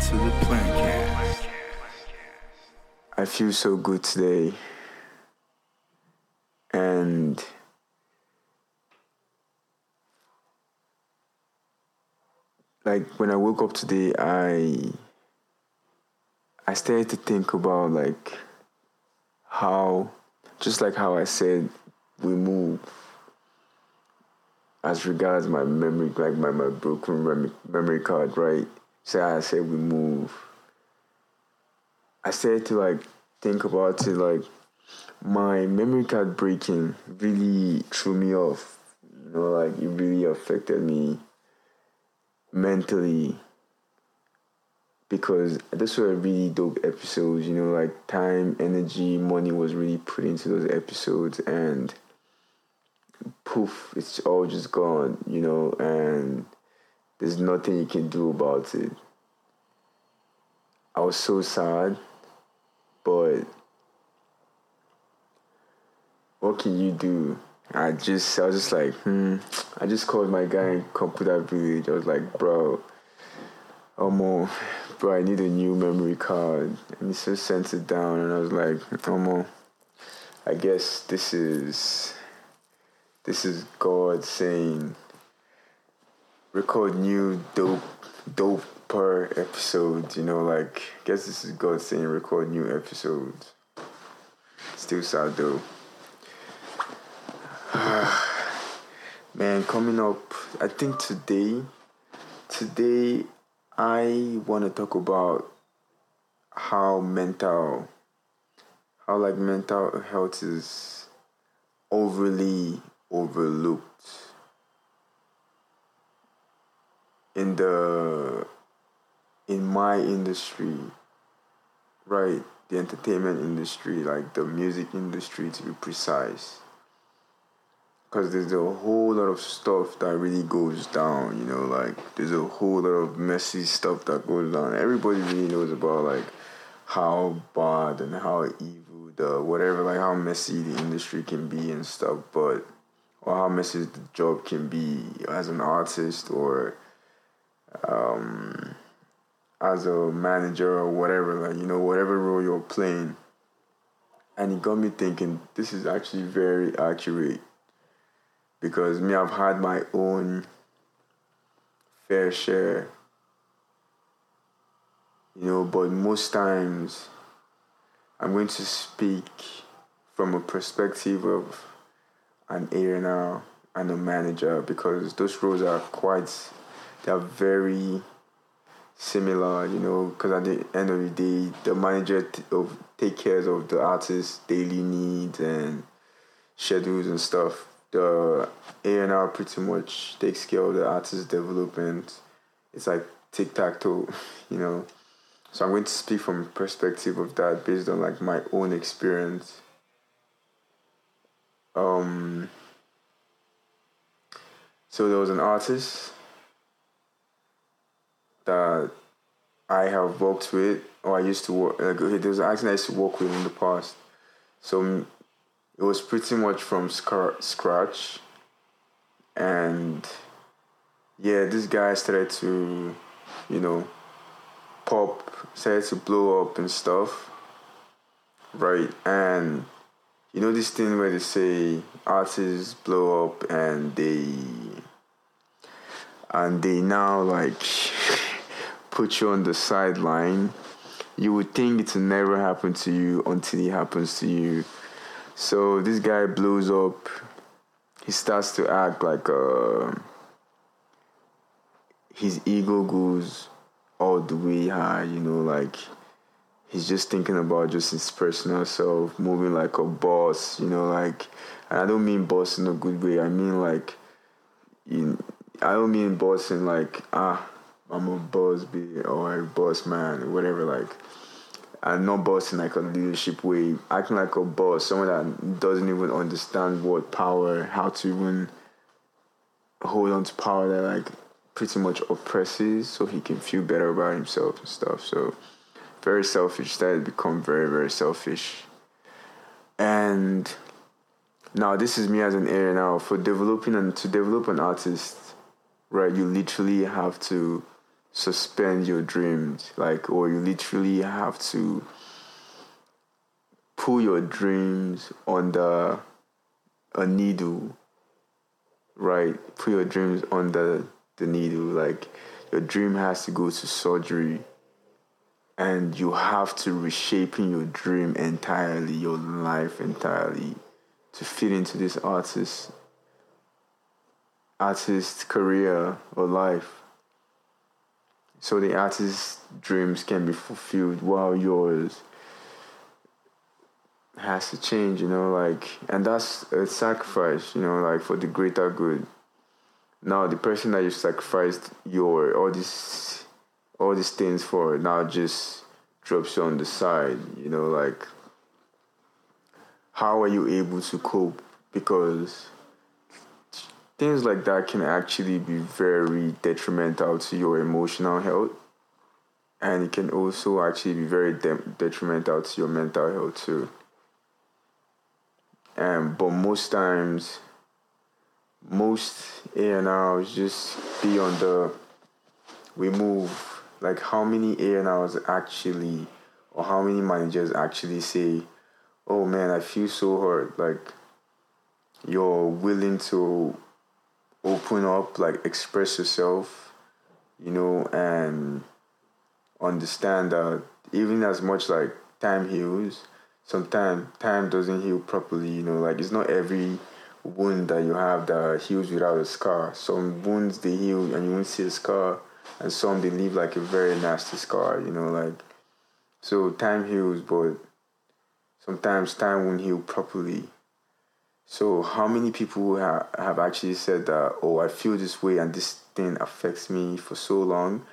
Into 0.00 0.16
the 0.16 0.30
Plancast. 0.46 1.46
I 3.18 3.26
feel 3.26 3.52
so 3.52 3.76
good 3.76 4.02
today. 4.02 4.54
And 6.72 7.44
like 12.86 13.06
when 13.20 13.30
I 13.30 13.36
woke 13.36 13.60
up 13.60 13.74
today, 13.74 14.14
I 14.18 14.90
I 16.66 16.72
started 16.72 17.10
to 17.10 17.16
think 17.16 17.52
about 17.52 17.90
like 17.90 18.38
how 19.44 20.10
just 20.60 20.80
like 20.80 20.94
how 20.94 21.18
I 21.18 21.24
said 21.24 21.68
we 22.22 22.32
move 22.32 22.80
as 24.82 25.04
regards 25.04 25.46
my 25.46 25.62
memory 25.62 26.08
like 26.16 26.38
my, 26.38 26.50
my 26.50 26.70
broken 26.70 27.22
memory, 27.22 27.50
memory 27.68 28.00
card, 28.00 28.38
right? 28.38 28.66
So 29.02 29.24
I 29.24 29.40
said 29.40 29.60
we 29.62 29.76
move. 29.76 30.32
I 32.24 32.30
started 32.30 32.66
to 32.66 32.74
like 32.74 33.00
think 33.40 33.64
about 33.64 34.06
it 34.06 34.14
like 34.14 34.42
my 35.22 35.66
memory 35.66 36.04
card 36.04 36.36
breaking 36.36 36.94
really 37.06 37.82
threw 37.90 38.14
me 38.14 38.34
off. 38.34 38.78
You 39.12 39.30
know, 39.32 39.50
like 39.52 39.78
it 39.78 39.88
really 39.88 40.24
affected 40.24 40.82
me 40.82 41.18
mentally 42.52 43.36
because 45.08 45.58
those 45.72 45.98
were 45.98 46.14
really 46.14 46.50
dope 46.50 46.78
episodes, 46.84 47.46
you 47.46 47.54
know, 47.54 47.72
like 47.72 48.06
time, 48.06 48.56
energy, 48.60 49.18
money 49.18 49.50
was 49.50 49.74
really 49.74 49.98
put 49.98 50.24
into 50.24 50.48
those 50.48 50.70
episodes 50.70 51.40
and 51.40 51.92
poof, 53.44 53.92
it's 53.96 54.20
all 54.20 54.46
just 54.46 54.70
gone, 54.70 55.18
you 55.26 55.40
know, 55.40 55.74
and 55.78 56.46
there's 57.20 57.38
nothing 57.38 57.78
you 57.78 57.86
can 57.86 58.08
do 58.08 58.30
about 58.30 58.74
it. 58.74 58.90
I 60.94 61.00
was 61.00 61.16
so 61.16 61.42
sad, 61.42 61.96
but 63.04 63.42
what 66.40 66.58
can 66.58 66.80
you 66.80 66.92
do? 66.92 67.38
I 67.72 67.92
just, 67.92 68.38
I 68.38 68.46
was 68.46 68.56
just 68.56 68.72
like, 68.72 68.94
hmm. 68.94 69.36
I 69.78 69.86
just 69.86 70.06
called 70.06 70.30
my 70.30 70.46
guy 70.46 70.70
in 70.70 70.84
Computer 70.92 71.40
Village. 71.42 71.88
I 71.88 71.92
was 71.92 72.06
like, 72.06 72.36
bro, 72.36 72.82
Omo, 73.96 74.50
bro, 74.98 75.16
I 75.16 75.22
need 75.22 75.38
a 75.38 75.48
new 75.48 75.76
memory 75.76 76.16
card. 76.16 76.76
And 76.98 77.14
he 77.14 77.24
just 77.24 77.44
sent 77.44 77.72
it 77.72 77.86
down, 77.86 78.18
and 78.20 78.32
I 78.32 78.38
was 78.38 78.50
like, 78.52 78.78
Omo, 79.02 79.46
I 80.44 80.54
guess 80.54 81.02
this 81.02 81.32
is, 81.32 82.14
this 83.24 83.44
is 83.44 83.64
God 83.78 84.24
saying, 84.24 84.96
record 86.52 86.96
new 86.96 87.42
dope, 87.54 87.82
dope 88.34 88.64
per 88.88 89.26
episode. 89.36 90.16
You 90.16 90.24
know, 90.24 90.42
like, 90.42 90.82
guess 91.04 91.26
this 91.26 91.44
is 91.44 91.52
God 91.52 91.80
saying, 91.80 92.04
record 92.04 92.50
new 92.50 92.74
episodes. 92.74 93.52
Still 94.76 95.02
sad 95.02 95.36
though. 95.36 95.60
Man, 99.34 99.62
coming 99.64 100.00
up, 100.00 100.34
I 100.60 100.66
think 100.68 100.98
today, 100.98 101.62
today 102.48 103.24
I 103.78 104.40
want 104.46 104.64
to 104.64 104.70
talk 104.70 104.96
about 104.96 105.52
how 106.50 107.00
mental, 107.00 107.88
how 109.06 109.16
like 109.18 109.36
mental 109.36 110.00
health 110.00 110.42
is 110.42 111.06
overly 111.92 112.82
overlooked 113.10 114.29
in 117.40 117.56
the 117.56 118.46
in 119.48 119.64
my 119.64 119.96
industry, 119.96 120.76
right? 122.06 122.42
The 122.68 122.78
entertainment 122.78 123.40
industry, 123.40 123.96
like 124.04 124.34
the 124.34 124.44
music 124.44 124.94
industry 124.94 125.50
to 125.50 125.62
be 125.62 125.72
precise 125.72 126.58
because 128.10 128.32
there's 128.32 128.52
a 128.52 128.58
whole 128.58 129.14
lot 129.14 129.24
of 129.24 129.40
stuff 129.40 129.98
that 130.00 130.16
really 130.16 130.42
goes 130.42 130.86
down 130.88 131.38
you 131.38 131.44
know 131.44 131.62
like 131.62 131.94
there's 132.16 132.32
a 132.32 132.42
whole 132.42 132.80
lot 132.80 132.88
of 132.88 133.18
messy 133.18 133.62
stuff 133.62 134.04
that 134.04 134.26
goes 134.26 134.52
down 134.52 134.74
everybody 134.74 135.20
really 135.20 135.46
knows 135.46 135.70
about 135.70 136.02
like 136.04 136.24
how 136.86 137.40
bad 137.54 138.00
and 138.00 138.14
how 138.14 138.44
evil 138.58 139.12
the 139.14 139.40
whatever 139.40 139.82
like 139.82 139.98
how 139.98 140.12
messy 140.12 140.60
the 140.62 140.76
industry 140.80 141.22
can 141.22 141.48
be 141.48 141.70
and 141.70 141.86
stuff 141.86 142.18
but 142.32 142.66
or 143.22 143.36
how 143.36 143.48
messy 143.48 143.80
the 143.84 144.00
job 144.12 144.44
can 144.44 144.66
be 144.66 145.04
as 145.28 145.46
an 145.46 145.60
artist 145.60 146.30
or 146.32 146.76
um 147.86 148.74
as 149.60 149.86
a 149.86 150.10
manager 150.10 150.78
or 150.78 150.90
whatever 150.90 151.48
like 151.48 151.58
you 151.58 151.66
know 151.66 151.78
whatever 151.78 152.18
role 152.18 152.42
you're 152.42 152.60
playing. 152.60 153.16
And 154.36 154.52
it 154.52 154.62
got 154.62 154.76
me 154.76 154.88
thinking 154.88 155.40
this 155.54 155.72
is 155.72 155.86
actually 155.86 156.22
very 156.22 156.76
accurate. 156.78 157.40
Because 158.60 159.00
me 159.00 159.14
I've 159.14 159.30
had 159.30 159.60
my 159.60 159.82
own 159.92 160.46
fair 162.08 162.32
share 162.32 162.88
you 165.36 165.46
know 165.46 165.64
but 165.64 165.90
most 165.90 166.32
times 166.32 167.08
I'm 168.18 168.32
going 168.32 168.48
to 168.48 168.64
speak 168.64 169.24
from 170.14 170.34
a 170.34 170.40
perspective 170.40 171.24
of 171.24 171.64
an 172.48 172.68
A&R 172.72 173.42
and 173.74 173.90
a 173.90 173.96
manager 173.96 174.60
because 174.60 175.14
those 175.14 175.42
roles 175.42 175.62
are 175.62 175.78
quite 175.78 176.28
they're 177.02 177.18
very 177.18 178.02
similar 178.96 179.66
you 179.66 179.78
know 179.78 180.06
because 180.06 180.32
at 180.32 180.44
the 180.44 180.78
end 180.78 180.90
of 180.90 181.00
the 181.00 181.10
day 181.10 181.52
the 181.64 181.74
manager 181.74 182.22
t- 182.22 182.42
of 182.52 182.76
take 182.98 183.16
cares 183.16 183.46
of 183.46 183.68
the 183.68 183.80
artist's 183.80 184.38
daily 184.46 184.82
needs 184.82 185.40
and 185.40 185.82
schedules 186.56 187.06
and 187.06 187.20
stuff 187.20 187.66
the 187.90 188.48
A&R 188.84 189.28
pretty 189.28 189.60
much 189.60 190.18
takes 190.18 190.46
care 190.46 190.62
of 190.62 190.74
the 190.74 190.86
artist's 190.86 191.26
development. 191.26 192.20
It's 192.72 192.86
like 192.86 193.04
tic 193.32 193.54
tac 193.54 193.80
toe, 193.80 194.08
you 194.50 194.58
know. 194.58 194.86
So 195.52 195.64
I'm 195.64 195.72
going 195.72 195.84
to 195.84 195.90
speak 195.90 196.20
from 196.20 196.48
perspective 196.52 197.18
of 197.18 197.34
that 197.34 197.64
based 197.64 197.88
on 197.88 198.00
like 198.00 198.20
my 198.20 198.40
own 198.52 198.72
experience. 198.72 199.60
Um. 201.74 202.48
So 204.88 205.08
there 205.08 205.18
was 205.18 205.30
an 205.30 205.40
artist 205.40 206.12
that 208.50 208.90
I 209.68 209.84
have 209.84 210.20
worked 210.20 210.52
with, 210.52 210.82
or 211.02 211.18
I 211.18 211.22
used 211.22 211.44
to 211.46 211.52
work. 211.52 211.80
Like, 211.80 211.98
there 211.98 212.32
an 212.32 212.68
I 212.68 212.72
used 212.72 212.86
to 212.86 212.92
work 212.92 213.20
with 213.20 213.32
in 213.32 213.44
the 213.44 213.50
past. 213.50 213.94
So 214.60 215.06
it 215.80 215.84
was 215.84 216.00
pretty 216.02 216.34
much 216.34 216.62
from 216.62 216.90
scratch 216.90 218.20
and 219.36 220.06
yeah 221.18 221.46
this 221.46 221.66
guy 221.66 221.94
started 221.94 222.28
to 222.28 222.94
you 223.48 223.60
know 223.60 223.88
pop 224.84 225.48
started 225.54 225.84
to 225.84 225.96
blow 225.96 226.42
up 226.42 226.58
and 226.58 226.70
stuff 226.70 227.30
right 228.52 228.90
and 229.06 229.64
you 230.34 230.40
know 230.40 230.52
this 230.52 230.70
thing 230.70 230.98
where 230.98 231.10
they 231.10 231.18
say 231.18 231.80
artists 232.06 232.74
blow 232.74 233.26
up 233.26 233.50
and 233.50 233.96
they 233.96 234.26
and 236.32 236.62
they 236.62 236.80
now 236.80 237.22
like 237.22 237.62
put 238.90 239.20
you 239.20 239.30
on 239.30 239.42
the 239.42 239.54
sideline 239.54 240.52
you 241.16 241.32
would 241.34 241.52
think 241.54 241.80
it 241.80 241.94
will 241.94 242.02
never 242.02 242.40
happen 242.40 242.72
to 242.72 242.92
you 242.92 243.22
until 243.26 243.60
it 243.60 243.70
happens 243.70 244.18
to 244.18 244.26
you 244.26 244.64
so 245.40 245.80
this 245.80 246.00
guy 246.00 246.26
blows 246.26 246.70
up. 246.70 247.08
He 248.04 248.12
starts 248.12 248.54
to 248.56 248.68
act 248.68 249.02
like 249.02 249.26
uh, 249.30 249.90
his 252.14 252.42
ego 252.44 252.84
goes 252.84 253.48
all 253.98 254.20
the 254.20 254.36
way 254.36 254.68
high, 254.68 255.04
you 255.04 255.18
know, 255.18 255.40
like 255.40 255.76
he's 256.68 256.86
just 256.86 257.10
thinking 257.10 257.38
about 257.38 257.70
just 257.70 257.92
his 257.92 258.10
personal 258.10 258.66
self, 258.66 259.18
moving 259.18 259.54
like 259.54 259.78
a 259.78 259.84
boss, 259.84 260.60
you 260.60 260.68
know, 260.68 260.90
like 260.90 261.26
and 261.70 261.80
I 261.80 261.86
don't 261.86 262.04
mean 262.04 262.26
boss 262.26 262.58
in 262.58 262.66
a 262.66 262.74
good 262.74 263.02
way. 263.02 263.18
I 263.18 263.30
mean 263.30 263.62
like 263.62 263.96
I 264.90 265.72
don't 265.72 265.90
mean 265.90 266.16
boss 266.16 266.50
in 266.50 266.66
like 266.66 267.02
ah 267.14 267.48
I'm 267.90 268.08
a 268.08 268.16
boss 268.16 268.64
or 269.04 269.40
a 269.40 269.42
boss 269.44 269.86
man, 269.86 270.32
whatever 270.32 270.64
Like, 270.64 270.88
I'm 271.82 272.04
not 272.04 272.24
boss 272.24 272.52
in 272.52 272.58
like 272.58 272.76
a 272.76 272.80
leadership 272.80 273.42
way, 273.42 273.74
acting 273.90 274.16
like 274.16 274.36
a 274.36 274.44
boss, 274.44 274.86
someone 274.86 275.08
that 275.08 275.60
doesn't 275.60 275.88
even 275.88 276.10
understand 276.10 276.84
what 276.84 277.10
power, 277.10 277.64
how 277.64 277.88
to 277.88 278.08
even 278.08 278.50
hold 279.82 280.10
on 280.10 280.24
to 280.24 280.34
power 280.34 280.68
that 280.68 280.82
like 280.82 281.08
pretty 281.54 281.78
much 281.78 282.00
oppresses 282.10 282.88
so 282.88 283.06
he 283.06 283.20
can 283.20 283.40
feel 283.40 283.62
better 283.62 283.88
about 283.88 284.14
himself 284.14 284.58
and 284.58 284.68
stuff. 284.68 285.04
So 285.04 285.34
very 286.02 286.24
selfish, 286.24 286.72
started 286.72 287.04
to 287.04 287.10
become 287.10 287.42
very, 287.42 287.68
very 287.68 287.90
selfish. 287.90 288.64
And 289.78 290.52
now 291.54 291.76
this 291.76 291.98
is 291.98 292.08
me 292.08 292.20
as 292.20 292.34
an 292.34 292.46
A&R 292.46 292.74
now 292.74 292.98
for 292.98 293.16
developing 293.16 293.74
and 293.74 293.96
to 293.96 294.08
develop 294.08 294.48
an 294.48 294.60
artist, 294.60 295.16
right, 295.90 296.14
you 296.14 296.26
literally 296.26 296.84
have 296.84 297.18
to 297.20 297.62
suspend 298.20 298.86
your 298.86 299.02
dreams, 299.02 299.72
like, 299.76 300.10
or 300.10 300.28
you 300.28 300.38
literally 300.38 301.02
have 301.02 301.38
to 301.38 301.84
pull 303.76 304.00
your 304.00 304.20
dreams 304.20 305.12
under 305.26 306.00
a 306.94 307.06
needle, 307.06 307.76
right? 308.96 309.34
Put 309.56 309.70
your 309.70 309.84
dreams 309.84 310.22
under 310.30 310.86
the 311.16 311.26
needle, 311.26 311.64
like 311.64 312.08
your 312.52 312.60
dream 312.60 312.94
has 312.94 313.24
to 313.24 313.30
go 313.30 313.48
to 313.50 313.66
surgery 313.66 314.40
and 315.56 315.98
you 315.98 316.12
have 316.12 316.56
to 316.56 316.72
reshaping 316.72 317.50
your 317.50 317.66
dream 317.66 318.16
entirely, 318.16 318.94
your 318.94 319.18
life 319.18 319.80
entirely 319.80 320.54
to 321.12 321.24
fit 321.24 321.52
into 321.52 321.76
this 321.76 321.96
artist 321.98 322.72
artist 324.58 325.28
career 325.28 325.96
or 326.16 326.26
life. 326.26 326.82
So 328.40 328.58
the 328.58 328.74
artist's 328.74 329.38
dreams 329.60 330.02
can 330.02 330.24
be 330.24 330.32
fulfilled 330.32 331.02
while 331.02 331.36
yours 331.36 332.00
has 334.16 334.50
to 334.50 334.60
change, 334.60 335.00
you 335.00 335.08
know, 335.08 335.30
like 335.30 335.68
and 335.88 336.04
that's 336.04 336.50
a 336.52 336.66
sacrifice, 336.66 337.54
you 337.54 337.60
know, 337.60 337.80
like 337.80 338.02
for 338.02 338.16
the 338.16 338.26
greater 338.26 338.70
good. 338.70 339.06
Now 340.02 340.26
the 340.26 340.36
person 340.36 340.70
that 340.72 340.82
you 340.82 340.90
sacrificed 340.90 341.70
your 341.84 342.36
all 342.36 342.50
these 342.50 343.24
all 343.78 343.94
these 343.94 344.10
things 344.10 344.42
for 344.42 344.78
now 344.78 345.04
just 345.04 345.64
drops 346.02 346.36
you 346.36 346.42
on 346.42 346.56
the 346.56 346.64
side, 346.64 347.18
you 347.36 347.50
know, 347.50 347.66
like 347.66 348.06
how 349.92 350.22
are 350.22 350.28
you 350.28 350.48
able 350.48 350.80
to 350.80 350.98
cope? 350.98 351.42
Because 351.72 352.46
things 354.00 354.24
like 354.24 354.46
that 354.46 354.66
can 354.66 354.80
actually 354.80 355.38
be 355.38 355.58
very 355.58 356.32
detrimental 356.40 357.18
to 357.18 357.36
your 357.36 357.60
emotional 357.60 358.18
health. 358.18 358.52
And 359.60 359.82
it 359.82 359.92
can 359.92 360.08
also 360.08 360.62
actually 360.62 360.94
be 360.94 361.04
very 361.04 361.34
de- 361.34 361.60
detrimental 361.76 362.40
to 362.40 362.60
your 362.62 362.68
mental 362.68 363.12
health 363.12 363.44
too. 363.44 363.68
Um, 365.76 366.14
but 366.18 366.30
most 366.30 366.72
times 366.72 367.40
most 368.70 369.42
A&Rs 369.54 370.34
just 370.34 370.78
be 371.02 371.18
on 371.18 371.38
the 371.38 371.70
we 372.78 372.88
move 372.88 373.62
like 373.82 374.00
how 374.00 374.24
many 374.24 374.52
A&Rs 374.58 375.18
actually 375.28 376.06
or 376.52 376.64
how 376.64 376.82
many 376.82 377.02
managers 377.02 377.52
actually 377.52 378.00
say 378.00 378.40
oh 379.06 379.26
man 379.26 379.50
I 379.50 379.60
feel 379.60 379.88
so 379.88 380.18
hurt 380.18 380.58
like 380.58 380.94
you're 382.08 382.46
willing 382.46 382.96
to 383.10 383.54
open 384.44 384.84
up, 384.84 385.18
like 385.18 385.44
express 385.44 385.98
yourself, 385.98 386.72
you 387.42 387.50
know, 387.50 387.84
and 387.92 388.62
understand 389.60 390.32
that 390.32 390.62
even 390.92 391.22
as 391.22 391.42
much 391.42 391.68
like 391.68 391.94
time 392.20 392.48
heals, 392.48 393.06
sometimes 393.44 394.06
time 394.18 394.48
doesn't 394.48 394.82
heal 394.82 395.00
properly, 395.00 395.50
you 395.50 395.62
know, 395.62 395.78
like 395.78 395.98
it's 395.98 396.10
not 396.10 396.30
every 396.30 396.78
wound 397.22 397.68
that 397.68 397.82
you 397.82 397.94
have 397.94 398.26
that 398.26 398.62
heals 398.66 398.90
without 398.90 399.18
a 399.18 399.24
scar. 399.24 399.74
Some 399.74 400.22
wounds 400.22 400.58
they 400.58 400.76
heal 400.76 401.14
and 401.14 401.24
you 401.26 401.32
won't 401.32 401.46
see 401.46 401.64
a 401.64 401.70
scar, 401.70 402.20
and 402.58 402.72
some 402.72 403.00
they 403.00 403.10
leave 403.10 403.34
like 403.34 403.56
a 403.56 403.60
very 403.60 403.98
nasty 404.00 404.36
scar, 404.36 404.80
you 404.80 404.90
know, 404.90 405.08
like 405.08 405.34
so 406.22 406.50
time 406.50 406.88
heals, 406.88 407.20
but 407.20 407.54
sometimes 408.64 409.14
time 409.14 409.46
won't 409.46 409.60
heal 409.60 409.80
properly 409.80 410.44
so, 411.52 411.82
how 411.82 412.06
many 412.06 412.30
people 412.30 412.78
ha- 412.78 413.08
have 413.18 413.40
actually 413.40 413.74
said 413.74 414.06
that, 414.06 414.36
oh, 414.40 414.60
I 414.60 414.68
feel 414.68 414.96
this 414.96 415.20
way 415.20 415.38
and 415.38 415.52
this 415.52 415.80
thing 415.96 416.16
affects 416.20 416.70
me 416.70 416.96
for 416.96 417.16
so 417.16 417.42
long? 417.42 417.84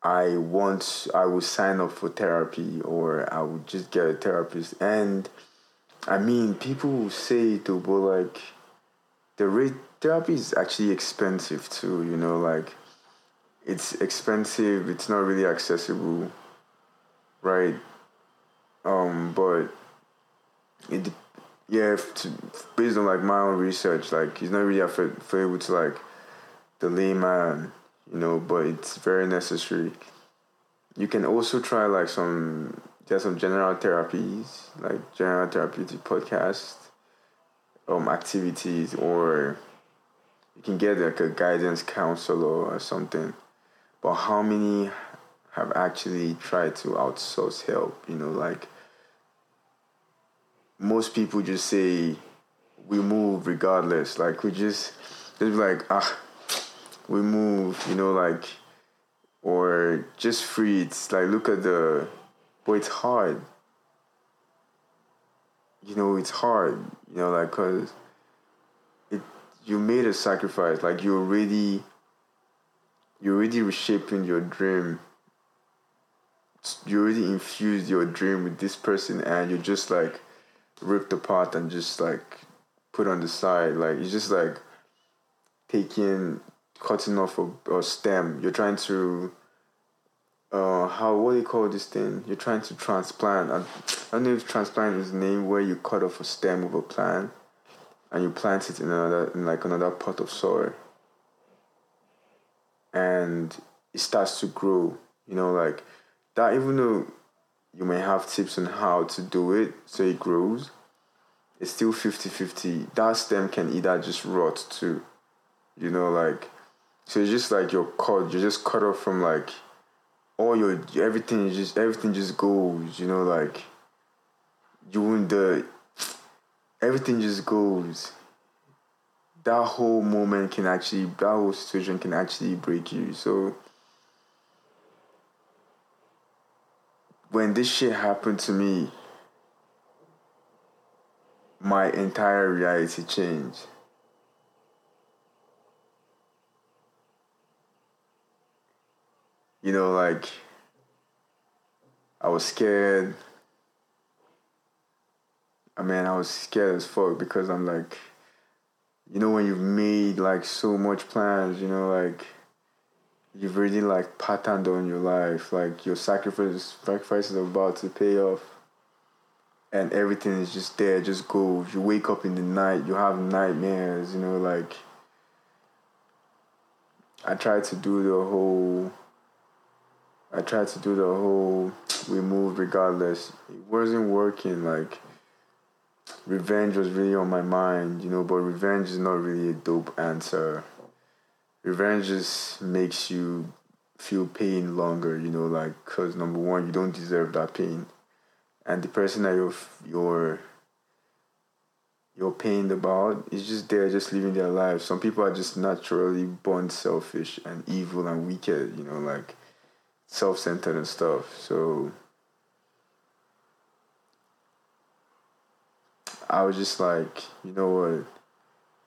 I 0.00 0.36
want, 0.36 1.08
I 1.12 1.24
will 1.24 1.40
sign 1.40 1.80
up 1.80 1.90
for 1.90 2.08
therapy 2.08 2.82
or 2.82 3.28
I 3.34 3.42
would 3.42 3.66
just 3.66 3.90
get 3.90 4.06
a 4.06 4.14
therapist. 4.14 4.80
And 4.80 5.28
I 6.06 6.18
mean, 6.18 6.54
people 6.54 7.10
say 7.10 7.54
it, 7.54 7.64
but 7.64 7.88
like, 7.88 8.40
the 9.36 9.48
rate 9.48 9.74
therapy 10.00 10.34
is 10.34 10.54
actually 10.54 10.92
expensive 10.92 11.68
too, 11.68 12.04
you 12.04 12.16
know, 12.16 12.38
like, 12.38 12.76
it's 13.66 13.94
expensive, 13.94 14.88
it's 14.88 15.08
not 15.08 15.24
really 15.24 15.46
accessible, 15.46 16.30
right? 17.42 17.74
Um, 18.84 19.32
but 19.32 19.64
it 20.88 21.10
yeah, 21.70 21.96
to, 21.96 22.32
based 22.76 22.98
on 22.98 23.06
like 23.06 23.22
my 23.22 23.38
own 23.38 23.58
research, 23.58 24.10
like 24.10 24.38
he's 24.38 24.50
not 24.50 24.58
really 24.58 24.80
able 24.80 25.58
to 25.58 25.72
like 25.72 25.96
the 26.80 26.90
layman, 26.90 27.70
you 28.12 28.18
know, 28.18 28.40
but 28.40 28.66
it's 28.66 28.96
very 28.96 29.26
necessary. 29.26 29.92
You 30.96 31.06
can 31.06 31.24
also 31.24 31.60
try 31.60 31.86
like 31.86 32.08
some 32.08 32.82
there's 33.06 33.22
some 33.22 33.38
general 33.38 33.74
therapies, 33.76 34.66
like 34.80 35.14
general 35.14 35.48
therapeutic 35.48 36.02
podcast, 36.02 36.74
um, 37.86 38.08
activities, 38.08 38.94
or 38.94 39.56
you 40.56 40.62
can 40.62 40.76
get 40.76 40.98
like 40.98 41.20
a 41.20 41.28
guidance 41.28 41.84
counselor 41.84 42.66
or 42.66 42.80
something. 42.80 43.32
But 44.02 44.14
how 44.14 44.42
many 44.42 44.90
have 45.52 45.72
actually 45.76 46.34
tried 46.34 46.74
to 46.76 46.88
outsource 46.88 47.64
help? 47.66 48.04
You 48.08 48.16
know, 48.16 48.30
like 48.30 48.66
most 50.80 51.14
people 51.14 51.42
just 51.42 51.66
say 51.66 52.16
we 52.86 52.98
move 52.98 53.46
regardless. 53.46 54.18
Like 54.18 54.42
we 54.42 54.50
just 54.50 54.94
just 55.38 55.56
like 55.56 55.84
ah 55.90 56.18
we 57.06 57.20
move, 57.20 57.84
you 57.88 57.94
know, 57.94 58.12
like 58.12 58.44
or 59.42 60.06
just 60.16 60.44
free. 60.44 60.82
It's 60.82 61.12
like 61.12 61.28
look 61.28 61.48
at 61.48 61.62
the 61.62 62.08
but 62.64 62.72
it's 62.72 62.88
hard. 62.88 63.42
You 65.86 65.96
know, 65.96 66.16
it's 66.16 66.30
hard. 66.30 66.84
You 67.10 67.18
know, 67.18 67.30
like 67.30 67.50
cause 67.50 67.92
it 69.10 69.20
you 69.66 69.78
made 69.78 70.06
a 70.06 70.14
sacrifice. 70.14 70.82
Like 70.82 71.04
you 71.04 71.16
already 71.16 71.84
you're 73.20 73.36
already 73.36 73.60
reshaping 73.60 74.24
your 74.24 74.40
dream. 74.40 74.98
You 76.86 77.02
already 77.02 77.24
infused 77.24 77.88
your 77.88 78.04
dream 78.06 78.44
with 78.44 78.58
this 78.58 78.76
person, 78.76 79.22
and 79.22 79.50
you're 79.50 79.58
just 79.58 79.90
like 79.90 80.20
ripped 80.82 81.12
apart 81.12 81.54
and 81.54 81.70
just 81.70 82.00
like 82.00 82.38
put 82.92 83.06
on 83.06 83.20
the 83.20 83.28
side. 83.28 83.74
Like 83.74 83.96
it's 83.98 84.10
just 84.10 84.30
like 84.30 84.56
taking 85.68 86.40
cutting 86.78 87.18
off 87.18 87.38
a, 87.38 87.50
a 87.72 87.82
stem. 87.82 88.40
You're 88.42 88.52
trying 88.52 88.76
to 88.76 89.32
uh 90.52 90.88
how 90.88 91.16
what 91.16 91.32
do 91.32 91.38
you 91.38 91.44
call 91.44 91.68
this 91.68 91.86
thing? 91.86 92.24
You're 92.26 92.36
trying 92.36 92.62
to 92.62 92.74
transplant. 92.74 93.50
I, 93.50 93.58
I 93.58 93.62
don't 94.12 94.24
know 94.24 94.34
if 94.34 94.46
transplant 94.46 94.96
is 94.96 95.12
the 95.12 95.18
name 95.18 95.46
where 95.46 95.60
you 95.60 95.76
cut 95.76 96.02
off 96.02 96.20
a 96.20 96.24
stem 96.24 96.64
of 96.64 96.74
a 96.74 96.82
plant 96.82 97.30
and 98.10 98.22
you 98.22 98.30
plant 98.30 98.68
it 98.70 98.80
in 98.80 98.86
another 98.86 99.30
in 99.34 99.46
like 99.46 99.64
another 99.64 99.90
pot 99.90 100.20
of 100.20 100.30
soil. 100.30 100.72
And 102.92 103.56
it 103.94 104.00
starts 104.00 104.40
to 104.40 104.46
grow. 104.46 104.98
You 105.28 105.36
know, 105.36 105.52
like 105.52 105.84
that 106.34 106.54
even 106.54 106.76
though 106.76 107.06
you 107.76 107.84
may 107.84 108.00
have 108.00 108.28
tips 108.28 108.58
on 108.58 108.66
how 108.66 109.04
to 109.04 109.22
do 109.22 109.52
it 109.52 109.74
so 109.86 110.02
it 110.02 110.18
grows. 110.18 110.70
It's 111.60 111.72
still 111.72 111.92
50-50. 111.92 112.94
That 112.94 113.16
stem 113.16 113.48
can 113.48 113.72
either 113.74 114.00
just 114.00 114.24
rot 114.24 114.66
too. 114.70 115.02
You 115.76 115.90
know, 115.90 116.10
like 116.10 116.48
so 117.04 117.20
it's 117.20 117.30
just 117.30 117.50
like 117.50 117.72
you're 117.72 117.92
cut, 117.98 118.32
you're 118.32 118.42
just 118.42 118.64
cut 118.64 118.82
off 118.82 119.00
from 119.00 119.22
like 119.22 119.50
all 120.36 120.56
your 120.56 120.80
everything 121.02 121.48
is 121.48 121.56
just 121.56 121.78
everything 121.78 122.14
just 122.14 122.36
goes, 122.36 122.98
you 122.98 123.06
know, 123.06 123.22
like 123.22 123.62
you 124.92 125.02
wouldn't 125.02 125.28
the 125.28 125.64
everything 126.82 127.20
just 127.20 127.44
goes. 127.44 128.12
That 129.44 129.64
whole 129.64 130.02
moment 130.02 130.52
can 130.52 130.66
actually 130.66 131.06
that 131.06 131.26
whole 131.26 131.52
situation 131.52 131.98
can 131.98 132.12
actually 132.12 132.54
break 132.54 132.92
you. 132.92 133.12
So 133.12 133.56
when 137.30 137.54
this 137.54 137.72
shit 137.72 137.92
happened 137.92 138.38
to 138.40 138.52
me, 138.52 138.90
my 141.60 141.90
entire 141.90 142.52
reality 142.52 143.04
changed. 143.04 143.66
You 149.62 149.72
know, 149.72 149.92
like, 149.92 150.28
I 152.20 152.28
was 152.28 152.44
scared. 152.44 153.14
I 155.76 155.82
mean, 155.82 156.06
I 156.06 156.16
was 156.16 156.28
scared 156.28 156.76
as 156.76 156.86
fuck 156.86 157.18
because 157.18 157.48
I'm 157.48 157.66
like, 157.66 157.98
you 159.12 159.20
know, 159.20 159.30
when 159.30 159.46
you've 159.46 159.58
made 159.58 160.18
like 160.18 160.44
so 160.44 160.78
much 160.78 161.08
plans, 161.08 161.60
you 161.60 161.68
know, 161.68 161.90
like, 161.90 162.24
you've 163.34 163.56
really 163.56 163.80
like 163.80 164.18
patterned 164.18 164.68
on 164.68 164.88
your 164.88 164.98
life, 164.98 165.52
like 165.52 165.86
your 165.86 165.96
sacrifice 165.96 166.76
sacrifices 166.82 167.36
are 167.36 167.42
about 167.42 167.76
to 167.76 167.88
pay 167.88 168.18
off, 168.18 168.42
and 169.72 169.92
everything 169.92 170.40
is 170.40 170.52
just 170.52 170.76
there, 170.78 171.00
just 171.00 171.28
goes. 171.28 171.72
You 171.72 171.80
wake 171.80 172.10
up 172.10 172.24
in 172.24 172.34
the 172.34 172.42
night, 172.42 172.86
you 172.86 172.94
have 172.94 173.18
nightmares, 173.18 174.14
you 174.14 174.20
know, 174.20 174.38
like 174.38 174.74
I 177.24 177.34
tried 177.34 177.64
to 177.64 177.76
do 177.76 178.02
the 178.02 178.10
whole. 178.10 178.92
I 180.32 180.42
tried 180.42 180.68
to 180.68 180.78
do 180.78 180.94
the 180.94 181.02
whole 181.02 181.72
we 182.08 182.20
move 182.20 182.58
regardless. 182.58 183.32
It 183.48 183.66
wasn't 183.68 184.08
working. 184.08 184.64
Like 184.64 184.98
revenge 186.26 186.76
was 186.76 186.88
really 186.90 187.14
on 187.14 187.28
my 187.28 187.42
mind, 187.42 188.02
you 188.02 188.10
know. 188.10 188.24
But 188.24 188.36
revenge 188.36 188.88
is 188.88 188.98
not 188.98 189.20
really 189.20 189.50
a 189.50 189.52
dope 189.52 189.98
answer. 189.98 190.64
Revenge 191.62 192.06
just 192.06 192.62
makes 192.62 193.10
you 193.10 193.52
feel 193.98 194.26
pain 194.26 194.76
longer, 194.76 195.18
you 195.18 195.30
know. 195.30 195.46
Like 195.46 195.72
because 195.84 196.16
number 196.16 196.38
one, 196.38 196.66
you 196.66 196.72
don't 196.72 196.94
deserve 196.94 197.32
that 197.34 197.54
pain, 197.54 197.86
and 198.64 198.82
the 198.82 198.88
person 198.88 199.22
that 199.24 199.34
you're 199.34 199.54
you're 199.86 200.40
you're 202.16 202.32
pained 202.32 202.70
about 202.70 203.28
is 203.32 203.46
just 203.48 203.68
there, 203.68 203.88
just 203.88 204.12
living 204.12 204.34
their 204.34 204.48
life. 204.48 204.82
Some 204.82 205.00
people 205.00 205.24
are 205.24 205.34
just 205.34 205.56
naturally 205.56 206.24
born 206.24 206.70
selfish 206.70 207.40
and 207.44 207.66
evil 207.68 208.06
and 208.08 208.26
wicked, 208.26 208.76
you 208.76 208.84
know, 208.84 208.98
like 208.98 209.36
self 210.06 210.38
centered 210.38 210.76
and 210.76 210.86
stuff. 210.86 211.38
So 211.38 211.92
I 216.28 216.42
was 216.42 216.56
just 216.56 216.78
like, 216.78 217.22
you 217.44 217.52
know 217.52 217.68
what? 217.70 218.06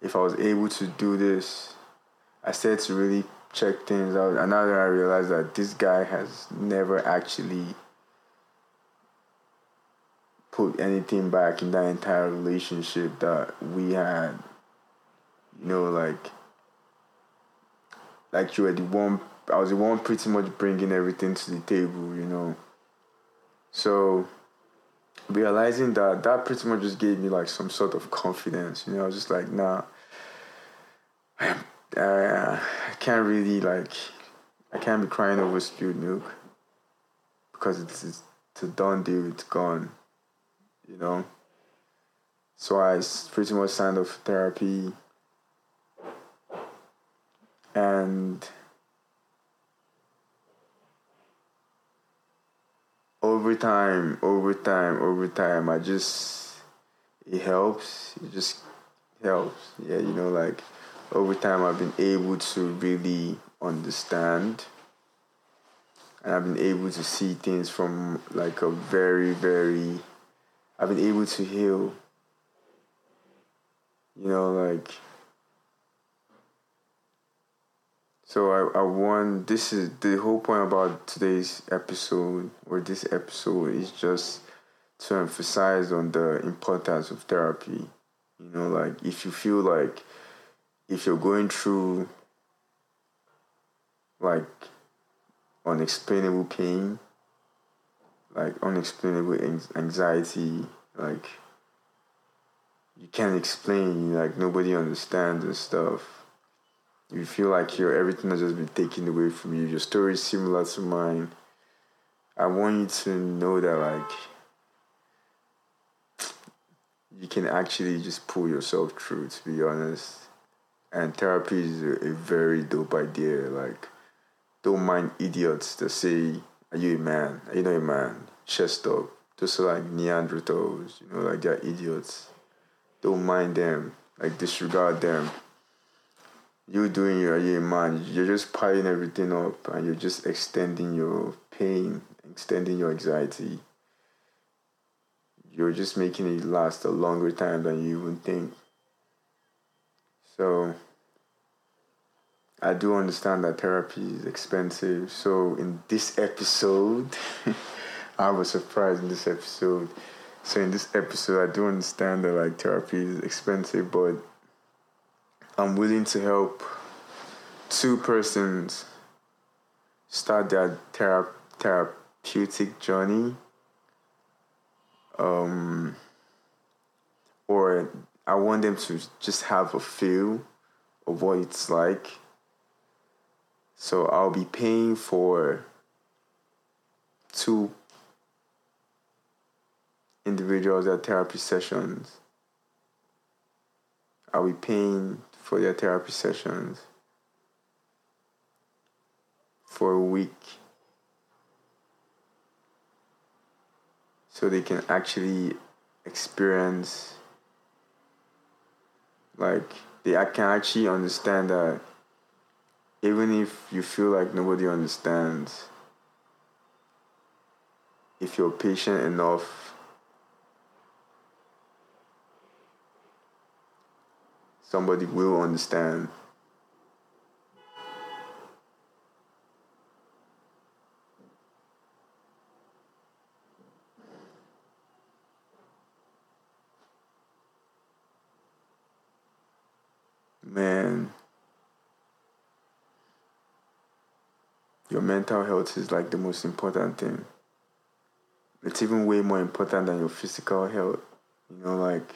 If 0.01 0.15
I 0.15 0.19
was 0.19 0.35
able 0.35 0.69
to 0.69 0.87
do 0.87 1.17
this, 1.17 1.72
I 2.43 2.51
said 2.51 2.79
to 2.79 2.93
really 2.93 3.23
check 3.53 3.85
things 3.85 4.15
out. 4.15 4.37
And 4.37 4.49
now 4.49 4.65
that 4.65 4.73
I 4.73 4.85
realized 4.85 5.29
that 5.29 5.55
this 5.55 5.73
guy 5.73 6.03
has 6.03 6.47
never 6.51 7.05
actually 7.07 7.75
put 10.51 10.79
anything 10.79 11.29
back 11.29 11.61
in 11.61 11.71
that 11.71 11.85
entire 11.85 12.29
relationship 12.29 13.19
that 13.19 13.61
we 13.61 13.93
had. 13.93 14.31
You 15.61 15.67
know, 15.67 15.83
like, 15.85 16.31
like 18.31 18.57
you 18.57 18.65
were 18.65 18.73
the 18.73 18.83
one. 18.83 19.19
I 19.51 19.57
was 19.57 19.69
the 19.69 19.75
one 19.75 19.99
pretty 19.99 20.29
much 20.29 20.45
bringing 20.57 20.91
everything 20.91 21.35
to 21.35 21.51
the 21.51 21.59
table. 21.61 22.15
You 22.15 22.25
know, 22.25 22.55
so 23.71 24.27
realizing 25.29 25.93
that 25.93 26.23
that 26.23 26.45
pretty 26.45 26.67
much 26.67 26.81
just 26.81 26.99
gave 26.99 27.19
me 27.19 27.29
like 27.29 27.47
some 27.47 27.69
sort 27.69 27.93
of 27.93 28.11
confidence. 28.11 28.85
You 28.87 28.93
know, 28.93 29.03
I 29.03 29.05
was 29.05 29.15
just 29.15 29.29
like, 29.29 29.49
nah, 29.49 29.83
I 31.39 31.47
am. 31.47 31.63
I 31.97 32.59
can't 32.99 33.25
really 33.25 33.61
like. 33.61 33.91
I 34.71 34.77
can't 34.79 35.01
be 35.01 35.07
crying 35.07 35.39
over 35.39 35.59
spilled 35.59 35.95
milk 35.97 36.33
because 37.51 37.79
it's, 37.81 38.03
it's, 38.03 38.23
a 38.63 38.67
done 38.67 39.03
deal. 39.03 39.29
It's 39.29 39.43
gone 39.43 39.91
you 40.87 40.97
know. 40.97 41.25
So 42.55 42.79
I 42.79 43.01
pretty 43.31 43.53
much 43.53 43.71
signed 43.71 43.97
for 43.97 44.05
therapy. 44.05 44.93
And 47.75 48.47
over 53.21 53.55
time, 53.55 54.19
over 54.21 54.53
time, 54.53 55.01
over 55.01 55.27
time, 55.27 55.69
I 55.69 55.79
just, 55.79 56.53
it 57.29 57.41
helps. 57.41 58.15
It 58.23 58.31
just 58.31 58.59
helps. 59.23 59.71
Yeah, 59.85 59.97
you 59.97 60.13
know, 60.13 60.29
like 60.29 60.61
over 61.13 61.35
time, 61.35 61.63
I've 61.63 61.79
been 61.79 61.93
able 61.97 62.37
to 62.37 62.67
really 62.67 63.37
understand 63.61 64.65
and 66.23 66.33
I've 66.33 66.43
been 66.43 66.57
able 66.57 66.89
to 66.89 67.03
see 67.03 67.33
things 67.33 67.69
from 67.69 68.21
like 68.31 68.61
a 68.61 68.69
very, 68.69 69.33
very 69.33 69.99
I've 70.79 70.89
been 70.89 71.07
able 71.07 71.25
to 71.25 71.43
heal. 71.45 71.93
You 74.15 74.29
know, 74.29 74.51
like 74.53 74.89
so 78.25 78.51
I, 78.51 78.79
I 78.79 78.81
want 78.83 79.47
this 79.47 79.73
is 79.73 79.89
the 79.99 80.17
whole 80.17 80.39
point 80.39 80.63
about 80.63 81.07
today's 81.07 81.61
episode 81.71 82.49
or 82.65 82.79
this 82.79 83.05
episode 83.11 83.75
is 83.75 83.91
just 83.91 84.41
to 84.99 85.15
emphasize 85.15 85.91
on 85.91 86.11
the 86.11 86.39
importance 86.43 87.11
of 87.11 87.23
therapy. 87.23 87.87
You 88.39 88.49
know, 88.53 88.69
like 88.69 89.03
if 89.03 89.25
you 89.25 89.31
feel 89.31 89.61
like 89.61 90.03
if 90.89 91.05
you're 91.05 91.17
going 91.17 91.49
through 91.49 92.09
like 94.19 94.47
unexplainable 95.65 96.45
pain 96.45 96.99
like 98.35 98.55
unexplainable 98.63 99.37
anxiety, 99.75 100.65
like 100.97 101.27
you 102.97 103.07
can't 103.11 103.37
explain, 103.37 104.13
like 104.13 104.37
nobody 104.37 104.75
understands 104.75 105.43
and 105.45 105.55
stuff. 105.55 106.01
You 107.11 107.25
feel 107.25 107.49
like 107.49 107.77
your 107.77 107.95
everything 107.95 108.31
has 108.31 108.39
just 108.39 108.55
been 108.55 108.67
taken 108.69 109.07
away 109.07 109.29
from 109.29 109.53
you. 109.53 109.67
Your 109.67 109.79
story 109.79 110.13
is 110.13 110.23
similar 110.23 110.65
to 110.65 110.81
mine. 110.81 111.31
I 112.35 112.47
want 112.47 112.81
you 112.81 112.87
to 112.87 113.09
know 113.15 113.61
that 113.61 113.77
like 113.77 114.11
you 117.15 117.27
can 117.27 117.47
actually 117.47 118.01
just 118.01 118.27
pull 118.27 118.49
yourself 118.49 118.99
through 118.99 119.29
to 119.29 119.43
be 119.45 119.61
honest. 119.61 120.17
And 120.93 121.15
therapy 121.17 121.63
is 121.63 121.81
a, 121.81 122.09
a 122.09 122.13
very 122.13 122.61
dope 122.63 122.93
idea. 122.93 123.49
Like 123.49 123.87
don't 124.63 124.85
mind 124.85 125.11
idiots 125.19 125.75
that 125.75 125.89
say 125.89 126.35
are 126.71 126.77
you 126.77 126.95
a 126.95 126.99
man? 126.99 127.41
Are 127.49 127.55
you 127.55 127.63
not 127.63 127.75
a 127.75 127.79
man? 127.79 128.27
Chest 128.45 128.87
up. 128.87 129.09
Just 129.39 129.59
like 129.59 129.83
Neanderthals, 129.83 131.01
you 131.01 131.07
know, 131.11 131.21
like 131.21 131.41
they're 131.41 131.57
idiots. 131.57 132.27
Don't 133.01 133.25
mind 133.25 133.55
them. 133.55 133.93
Like 134.17 134.37
disregard 134.37 135.01
them. 135.01 135.29
You 136.67 136.87
doing 136.87 137.19
your 137.19 137.37
you 137.37 137.57
a 137.57 137.61
man? 137.61 138.05
You're 138.07 138.25
just 138.25 138.53
piling 138.53 138.87
everything 138.87 139.33
up 139.33 139.67
and 139.67 139.85
you're 139.85 139.95
just 139.95 140.25
extending 140.25 140.95
your 140.95 141.35
pain, 141.51 142.01
extending 142.31 142.79
your 142.79 142.91
anxiety. 142.91 143.59
You're 145.51 145.73
just 145.73 145.97
making 145.97 146.27
it 146.35 146.45
last 146.45 146.85
a 146.85 146.89
longer 146.89 147.31
time 147.31 147.63
than 147.63 147.83
you 147.83 147.99
even 147.99 148.17
think. 148.17 148.53
So 150.37 150.73
I 152.61 152.73
do 152.73 152.95
understand 152.95 153.43
that 153.43 153.59
therapy 153.59 154.01
is 154.01 154.25
expensive. 154.25 155.11
So 155.11 155.55
in 155.55 155.83
this 155.89 156.17
episode, 156.17 157.09
I 158.17 158.29
was 158.31 158.49
surprised 158.49 159.03
in 159.03 159.09
this 159.09 159.27
episode. 159.27 159.89
So 160.43 160.61
in 160.61 160.71
this 160.71 160.93
episode, 160.95 161.49
I 161.49 161.53
do 161.53 161.67
understand 161.67 162.23
that 162.25 162.33
like 162.33 162.59
therapy 162.59 162.97
is 162.97 163.19
expensive, 163.19 163.91
but 163.91 164.15
I'm 165.57 165.75
willing 165.75 166.05
to 166.05 166.21
help 166.21 166.63
two 167.69 167.97
persons 167.97 168.85
start 170.07 170.49
their 170.49 170.79
thera- 170.93 171.29
therapeutic 171.59 172.79
journey. 172.79 173.35
Um, 175.19 175.95
or 177.47 177.89
I 178.25 178.35
want 178.35 178.61
them 178.61 178.77
to 178.77 179.01
just 179.19 179.43
have 179.43 179.73
a 179.73 179.79
feel 179.79 180.41
of 181.05 181.21
what 181.21 181.39
it's 181.39 181.69
like 181.69 182.19
so 183.83 184.05
I'll 184.05 184.31
be 184.31 184.45
paying 184.45 184.95
for 184.95 185.65
two 187.33 187.69
individuals 190.25 190.87
at 190.87 191.05
therapy 191.05 191.37
sessions. 191.37 192.19
I'll 194.33 194.47
be 194.47 194.53
paying 194.53 195.21
for 195.37 195.59
their 195.59 195.73
therapy 195.73 196.13
sessions 196.13 196.79
for 199.65 199.91
a 199.91 199.99
week 199.99 200.31
so 204.29 204.47
they 204.47 204.61
can 204.61 204.81
actually 204.87 205.57
experience 206.05 207.15
like 209.37 209.69
they 210.03 210.11
can 210.33 210.49
actually 210.49 210.87
understand 210.87 211.49
that 211.49 211.79
even 213.01 213.41
if 213.41 213.67
you 213.71 213.81
feel 213.81 214.09
like 214.09 214.33
nobody 214.33 214.67
understands, 214.67 215.65
if 218.19 218.37
you're 218.37 218.51
patient 218.51 219.01
enough, 219.01 219.75
somebody 224.61 225.05
will 225.05 225.41
understand. 225.41 226.07
Man. 240.41 241.11
your 244.93 245.01
mental 245.13 245.45
health 245.45 245.77
is 245.77 245.91
like 245.91 246.09
the 246.09 246.17
most 246.17 246.43
important 246.43 246.97
thing. 246.97 247.23
It's 248.63 248.81
even 248.81 249.05
way 249.05 249.21
more 249.21 249.39
important 249.39 249.85
than 249.85 249.99
your 249.99 250.09
physical 250.09 250.67
health. 250.67 251.01
You 251.49 251.57
know, 251.63 251.77
like 251.77 252.09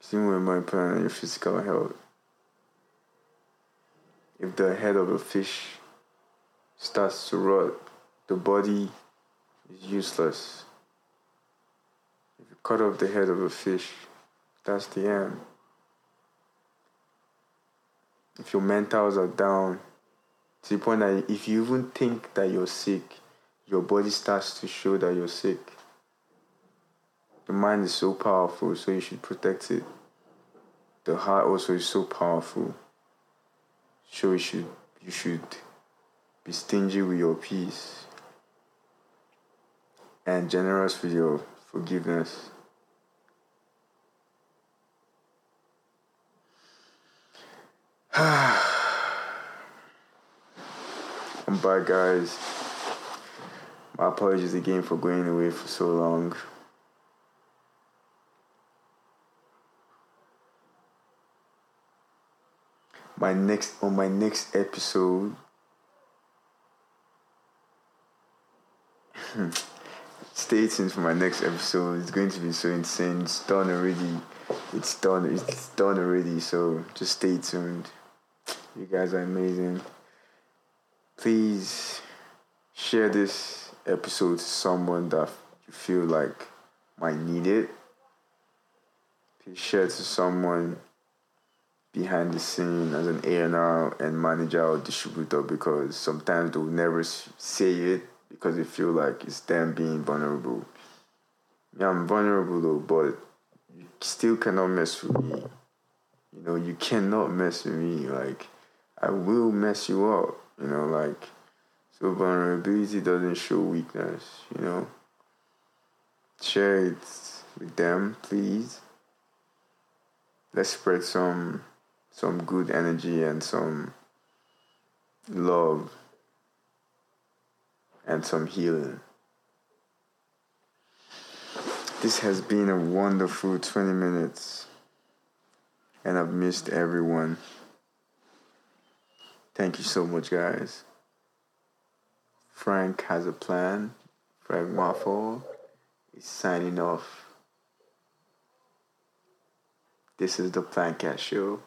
Same 0.00 0.26
way 0.26 0.36
my 0.36 0.60
plan 0.60 0.92
on 0.94 1.00
your 1.00 1.08
physical 1.08 1.62
health. 1.62 1.94
If 4.38 4.54
the 4.54 4.76
head 4.76 4.96
of 4.96 5.08
a 5.08 5.18
fish 5.18 5.62
starts 6.76 7.30
to 7.30 7.38
rot, 7.38 7.72
the 8.26 8.36
body 8.36 8.90
is 9.72 9.86
useless. 9.86 10.64
If 12.38 12.50
you 12.50 12.56
cut 12.62 12.82
off 12.82 12.98
the 12.98 13.08
head 13.08 13.30
of 13.30 13.40
a 13.40 13.48
fish, 13.48 13.88
that's 14.62 14.86
the 14.88 15.08
end. 15.08 15.40
If 18.38 18.52
your 18.52 18.62
mentals 18.62 19.16
are 19.16 19.28
down, 19.28 19.80
to 20.62 20.76
the 20.76 20.82
point 20.82 21.00
that 21.00 21.30
if 21.30 21.46
you 21.46 21.62
even 21.62 21.90
think 21.90 22.32
that 22.34 22.50
you're 22.50 22.66
sick, 22.66 23.02
your 23.66 23.82
body 23.82 24.10
starts 24.10 24.60
to 24.60 24.66
show 24.66 24.96
that 24.98 25.14
you're 25.14 25.28
sick. 25.28 25.58
The 27.46 27.52
mind 27.52 27.84
is 27.84 27.94
so 27.94 28.14
powerful, 28.14 28.74
so 28.74 28.92
you 28.92 29.00
should 29.00 29.20
protect 29.20 29.70
it. 29.70 29.84
The 31.04 31.16
heart 31.16 31.46
also 31.46 31.74
is 31.74 31.86
so 31.86 32.04
powerful. 32.04 32.74
So 34.10 34.32
you 34.32 34.38
should 34.38 34.66
you 35.04 35.10
should 35.10 35.46
be 36.44 36.52
stingy 36.52 37.02
with 37.02 37.18
your 37.18 37.34
peace 37.34 38.06
and 40.24 40.48
generous 40.48 41.02
with 41.02 41.12
your 41.12 41.42
forgiveness. 41.70 42.50
I'm 48.16 48.60
back, 51.48 51.84
guys. 51.84 52.38
My 53.98 54.06
apologies 54.06 54.54
again 54.54 54.82
for 54.82 54.96
going 54.96 55.26
away 55.26 55.50
for 55.50 55.66
so 55.66 55.88
long. 55.88 56.32
My 63.16 63.34
next 63.34 63.82
on 63.82 63.96
my 63.96 64.06
next 64.06 64.54
episode. 64.54 65.34
Stay 70.34 70.68
tuned 70.68 70.92
for 70.92 71.00
my 71.00 71.14
next 71.14 71.42
episode. 71.42 72.00
It's 72.00 72.12
going 72.12 72.30
to 72.30 72.38
be 72.38 72.52
so 72.52 72.68
insane. 72.68 73.22
It's 73.22 73.44
done 73.44 73.70
already. 73.70 74.20
It's 74.72 75.00
done. 75.00 75.34
It's 75.34 75.70
done 75.70 75.98
already. 75.98 76.38
So 76.38 76.84
just 76.94 77.16
stay 77.16 77.38
tuned. 77.38 77.88
You 78.76 78.86
guys 78.86 79.14
are 79.14 79.22
amazing. 79.22 79.80
Please 81.16 82.00
share 82.74 83.08
this 83.08 83.70
episode 83.86 84.38
to 84.38 84.44
someone 84.44 85.08
that 85.10 85.30
you 85.64 85.72
feel 85.72 86.04
like 86.04 86.34
might 86.98 87.16
need 87.16 87.46
it. 87.46 87.70
Please 89.44 89.58
share 89.58 89.84
to 89.84 89.92
someone 89.92 90.76
behind 91.92 92.34
the 92.34 92.40
scene 92.40 92.92
as 92.94 93.06
an 93.06 93.20
A&R 93.24 93.96
and 94.00 94.20
manager 94.20 94.66
or 94.66 94.78
distributor 94.78 95.42
because 95.42 95.96
sometimes 95.96 96.50
they'll 96.50 96.64
never 96.64 97.04
say 97.04 97.72
it 97.74 98.02
because 98.28 98.56
they 98.56 98.64
feel 98.64 98.90
like 98.90 99.22
it's 99.22 99.38
them 99.40 99.72
being 99.72 100.02
vulnerable. 100.02 100.64
Yeah, 101.78 101.90
I'm 101.90 102.08
vulnerable 102.08 102.60
though, 102.60 102.80
but 102.80 103.16
you 103.78 103.86
still 104.00 104.36
cannot 104.36 104.66
mess 104.66 105.00
with 105.00 105.22
me. 105.22 105.44
You 106.36 106.42
know, 106.42 106.56
you 106.56 106.74
cannot 106.74 107.30
mess 107.30 107.64
with 107.64 107.74
me. 107.74 108.08
Like, 108.08 108.48
I 109.00 109.10
will 109.10 109.50
mess 109.50 109.88
you 109.88 110.06
up. 110.12 110.36
You 110.60 110.68
know, 110.68 110.86
like, 110.86 111.28
so 111.98 112.12
vulnerability 112.12 113.00
doesn't 113.00 113.34
show 113.34 113.60
weakness. 113.60 114.22
You 114.56 114.64
know, 114.64 114.86
share 116.40 116.86
it 116.86 116.98
with 117.58 117.76
them, 117.76 118.16
please. 118.22 118.80
Let's 120.52 120.70
spread 120.70 121.02
some 121.02 121.64
some 122.12 122.44
good 122.44 122.70
energy 122.70 123.24
and 123.24 123.42
some 123.42 123.92
love 125.28 125.90
and 128.06 128.24
some 128.24 128.46
healing. 128.46 129.00
This 132.02 132.20
has 132.20 132.40
been 132.40 132.68
a 132.68 132.78
wonderful 132.78 133.58
20 133.58 133.92
minutes, 133.92 134.66
and 136.04 136.18
I've 136.18 136.32
missed 136.32 136.68
everyone. 136.68 137.38
Thank 139.54 139.78
you 139.78 139.84
so 139.84 140.06
much, 140.06 140.30
guys. 140.30 140.84
Frank 142.52 143.02
has 143.02 143.26
a 143.26 143.32
plan. 143.32 143.94
Frank 144.40 144.76
Waffle 144.76 145.44
is 146.12 146.24
signing 146.24 146.78
off. 146.80 147.26
This 150.18 150.40
is 150.40 150.52
the 150.52 150.62
Plancast 150.62 151.18
Show. 151.18 151.60